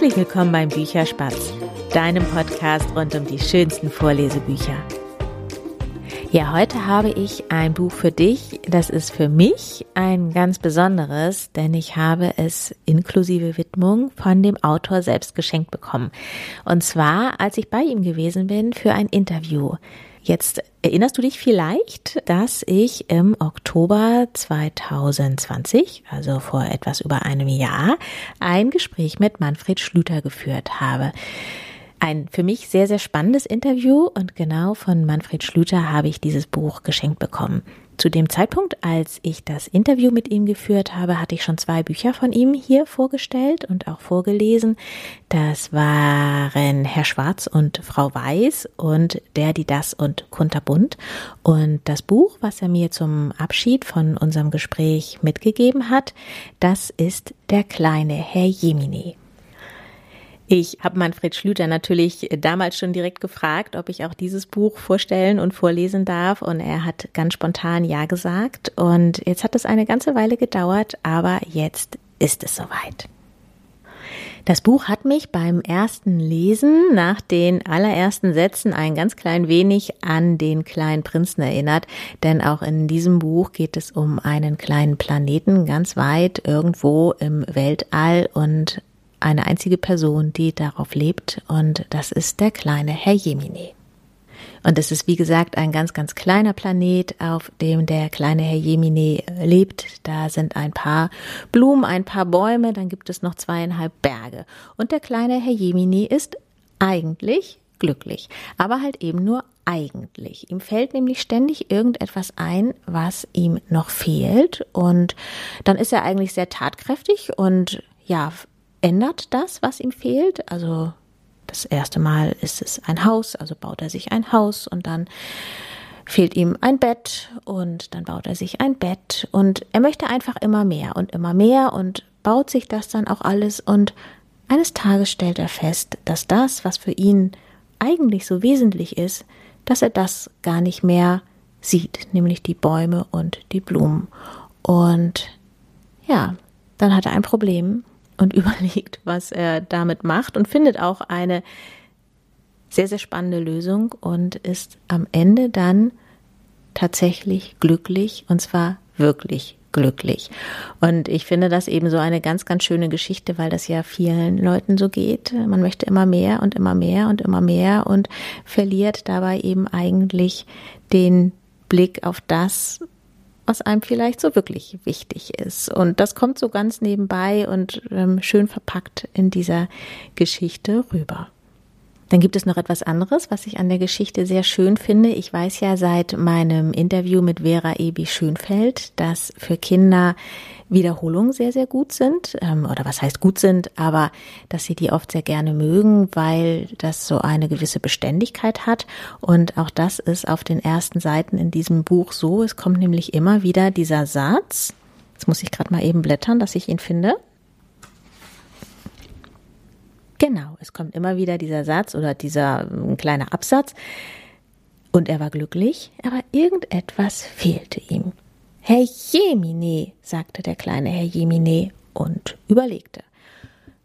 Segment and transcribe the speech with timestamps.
[0.00, 1.52] Herzlich willkommen beim Bücherspatz,
[1.92, 4.76] deinem Podcast rund um die schönsten Vorlesebücher.
[6.30, 8.60] Ja, heute habe ich ein Buch für dich.
[8.68, 14.56] Das ist für mich ein ganz besonderes, denn ich habe es inklusive Widmung von dem
[14.62, 16.12] Autor selbst geschenkt bekommen.
[16.64, 19.72] Und zwar, als ich bei ihm gewesen bin für ein Interview.
[20.22, 27.48] Jetzt erinnerst du dich vielleicht, dass ich im Oktober 2020, also vor etwas über einem
[27.48, 27.98] Jahr,
[28.40, 31.12] ein Gespräch mit Manfred Schlüter geführt habe.
[32.00, 36.46] Ein für mich sehr, sehr spannendes Interview und genau von Manfred Schlüter habe ich dieses
[36.46, 37.62] Buch geschenkt bekommen.
[37.98, 41.82] Zu dem Zeitpunkt, als ich das Interview mit ihm geführt habe, hatte ich schon zwei
[41.82, 44.76] Bücher von ihm hier vorgestellt und auch vorgelesen.
[45.28, 50.96] Das waren Herr Schwarz und Frau Weiß und Der, die das und Kunterbunt.
[51.42, 56.14] Und das Buch, was er mir zum Abschied von unserem Gespräch mitgegeben hat,
[56.60, 59.16] das ist Der kleine Herr Jemine.
[60.50, 65.40] Ich habe Manfred Schlüter natürlich damals schon direkt gefragt, ob ich auch dieses Buch vorstellen
[65.40, 66.40] und vorlesen darf.
[66.40, 68.72] Und er hat ganz spontan Ja gesagt.
[68.74, 73.10] Und jetzt hat es eine ganze Weile gedauert, aber jetzt ist es soweit.
[74.46, 80.02] Das Buch hat mich beim ersten Lesen nach den allerersten Sätzen ein ganz klein wenig
[80.02, 81.86] an den kleinen Prinzen erinnert,
[82.22, 87.44] denn auch in diesem Buch geht es um einen kleinen Planeten ganz weit irgendwo im
[87.46, 88.80] Weltall und
[89.20, 93.70] eine einzige Person, die darauf lebt, und das ist der kleine Herr Jemine.
[94.64, 98.58] Und es ist, wie gesagt, ein ganz, ganz kleiner Planet, auf dem der kleine Herr
[98.58, 99.86] Jemine lebt.
[100.02, 101.10] Da sind ein paar
[101.52, 104.46] Blumen, ein paar Bäume, dann gibt es noch zweieinhalb Berge.
[104.76, 106.36] Und der kleine Herr Jemine ist
[106.78, 110.50] eigentlich glücklich, aber halt eben nur eigentlich.
[110.50, 114.66] Ihm fällt nämlich ständig irgendetwas ein, was ihm noch fehlt.
[114.72, 115.14] Und
[115.64, 118.32] dann ist er eigentlich sehr tatkräftig und ja,
[118.80, 120.50] ändert das, was ihm fehlt.
[120.50, 120.92] Also
[121.46, 125.06] das erste Mal ist es ein Haus, also baut er sich ein Haus und dann
[126.04, 130.36] fehlt ihm ein Bett und dann baut er sich ein Bett und er möchte einfach
[130.40, 133.92] immer mehr und immer mehr und baut sich das dann auch alles und
[134.48, 137.32] eines Tages stellt er fest, dass das, was für ihn
[137.78, 139.26] eigentlich so wesentlich ist,
[139.66, 141.22] dass er das gar nicht mehr
[141.60, 144.08] sieht, nämlich die Bäume und die Blumen.
[144.62, 145.28] Und
[146.06, 146.34] ja,
[146.78, 147.84] dann hat er ein Problem
[148.18, 151.42] und überlegt, was er damit macht und findet auch eine
[152.70, 155.92] sehr, sehr spannende Lösung und ist am Ende dann
[156.74, 160.30] tatsächlich glücklich und zwar wirklich glücklich.
[160.80, 164.38] Und ich finde das eben so eine ganz, ganz schöne Geschichte, weil das ja vielen
[164.38, 165.32] Leuten so geht.
[165.32, 168.08] Man möchte immer mehr und immer mehr und immer mehr und
[168.44, 170.46] verliert dabei eben eigentlich
[170.92, 171.32] den
[171.68, 172.80] Blick auf das,
[173.48, 175.72] was einem vielleicht so wirklich wichtig ist.
[175.72, 179.68] Und das kommt so ganz nebenbei und ähm, schön verpackt in dieser
[180.16, 181.28] Geschichte rüber.
[182.08, 185.10] Dann gibt es noch etwas anderes, was ich an der Geschichte sehr schön finde.
[185.10, 190.16] Ich weiß ja seit meinem Interview mit Vera Ebi Schönfeld, dass für Kinder
[190.70, 194.10] Wiederholungen sehr, sehr gut sind, ähm, oder was heißt gut sind, aber
[194.48, 198.86] dass sie die oft sehr gerne mögen, weil das so eine gewisse Beständigkeit hat.
[199.20, 202.42] Und auch das ist auf den ersten Seiten in diesem Buch so.
[202.42, 204.74] Es kommt nämlich immer wieder dieser Satz.
[205.14, 207.16] Jetzt muss ich gerade mal eben blättern, dass ich ihn finde.
[210.18, 213.74] Genau, es kommt immer wieder dieser Satz oder dieser ein kleiner Absatz.
[214.90, 218.12] Und er war glücklich, aber irgendetwas fehlte ihm.
[218.60, 223.02] Herr Jemine, sagte der kleine Herr Jemine und überlegte.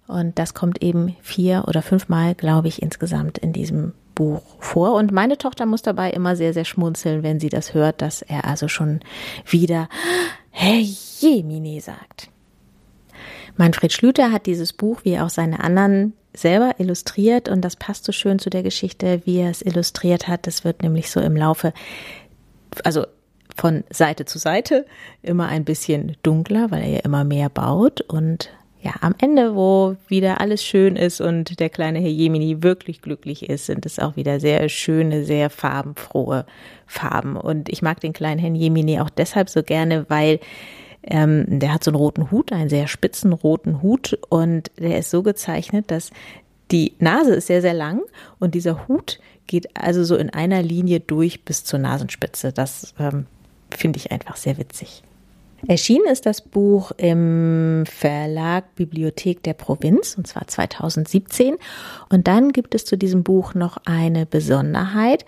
[0.07, 4.93] Und das kommt eben vier oder fünfmal, glaube ich, insgesamt in diesem Buch vor.
[4.95, 8.45] Und meine Tochter muss dabei immer sehr, sehr schmunzeln, wenn sie das hört, dass er
[8.45, 8.99] also schon
[9.45, 9.87] wieder
[10.51, 12.29] Herr Jemine sagt.
[13.55, 18.11] Manfred Schlüter hat dieses Buch, wie auch seine anderen selber illustriert und das passt so
[18.11, 20.47] schön zu der Geschichte, wie er es illustriert hat.
[20.47, 21.73] Das wird nämlich so im Laufe,
[22.83, 23.05] also
[23.55, 24.85] von Seite zu Seite
[25.21, 28.49] immer ein bisschen dunkler, weil er ja immer mehr baut und
[28.83, 33.47] ja, am Ende, wo wieder alles schön ist und der kleine Herr Jemini wirklich glücklich
[33.49, 36.45] ist, sind es auch wieder sehr schöne, sehr farbenfrohe
[36.85, 37.37] Farben.
[37.37, 40.41] Und ich mag den kleinen Herrn Jemini auch deshalb so gerne, weil
[41.03, 45.09] ähm, der hat so einen roten Hut, einen sehr spitzen roten Hut und der ist
[45.09, 46.11] so gezeichnet, dass
[46.71, 48.01] die Nase ist sehr, sehr lang
[48.39, 52.53] und dieser Hut geht also so in einer Linie durch bis zur Nasenspitze.
[52.53, 53.25] Das ähm,
[53.69, 55.03] finde ich einfach sehr witzig.
[55.67, 61.55] Erschienen ist das Buch im Verlag Bibliothek der Provinz und zwar 2017.
[62.09, 65.25] Und dann gibt es zu diesem Buch noch eine Besonderheit.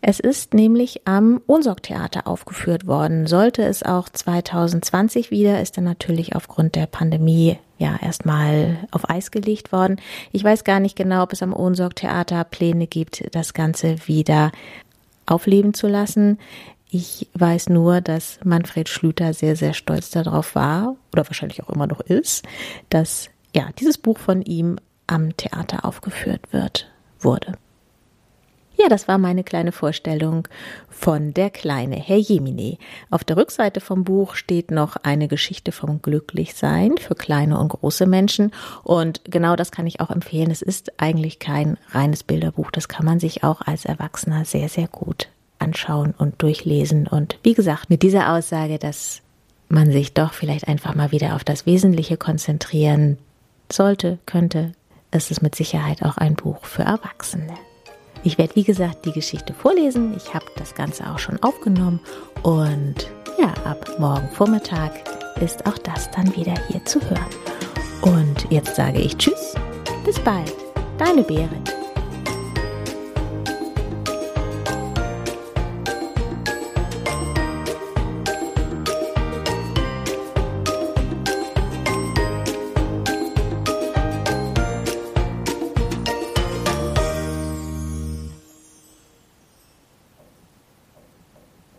[0.00, 3.26] Es ist nämlich am Ohnsorg-Theater aufgeführt worden.
[3.26, 9.30] Sollte es auch 2020 wieder, ist dann natürlich aufgrund der Pandemie ja erstmal auf Eis
[9.30, 9.96] gelegt worden.
[10.32, 14.52] Ich weiß gar nicht genau, ob es am Ohnsorg-Theater Pläne gibt, das Ganze wieder
[15.26, 16.38] aufleben zu lassen.
[16.88, 21.86] Ich weiß nur, dass Manfred Schlüter sehr, sehr stolz darauf war oder wahrscheinlich auch immer
[21.86, 22.44] noch ist,
[22.90, 26.88] dass ja dieses Buch von ihm am Theater aufgeführt wird,
[27.18, 27.54] wurde.
[28.78, 30.48] Ja, das war meine kleine Vorstellung
[30.90, 32.76] von Der kleine Herr Jemine.
[33.10, 38.04] Auf der Rückseite vom Buch steht noch eine Geschichte vom Glücklichsein für kleine und große
[38.04, 38.52] Menschen.
[38.84, 40.50] Und genau das kann ich auch empfehlen.
[40.50, 42.70] Es ist eigentlich kein reines Bilderbuch.
[42.70, 45.28] Das kann man sich auch als Erwachsener sehr, sehr gut
[45.58, 47.06] anschauen und durchlesen.
[47.06, 49.22] Und wie gesagt, mit dieser Aussage, dass
[49.68, 53.16] man sich doch vielleicht einfach mal wieder auf das Wesentliche konzentrieren
[53.72, 54.72] sollte, könnte,
[55.12, 57.54] ist es mit Sicherheit auch ein Buch für Erwachsene.
[58.22, 60.14] Ich werde, wie gesagt, die Geschichte vorlesen.
[60.16, 62.00] Ich habe das Ganze auch schon aufgenommen.
[62.42, 63.08] Und
[63.38, 64.92] ja, ab morgen Vormittag
[65.40, 67.26] ist auch das dann wieder hier zu hören.
[68.02, 69.54] Und jetzt sage ich Tschüss,
[70.04, 70.54] bis bald,
[70.98, 71.75] deine Berit.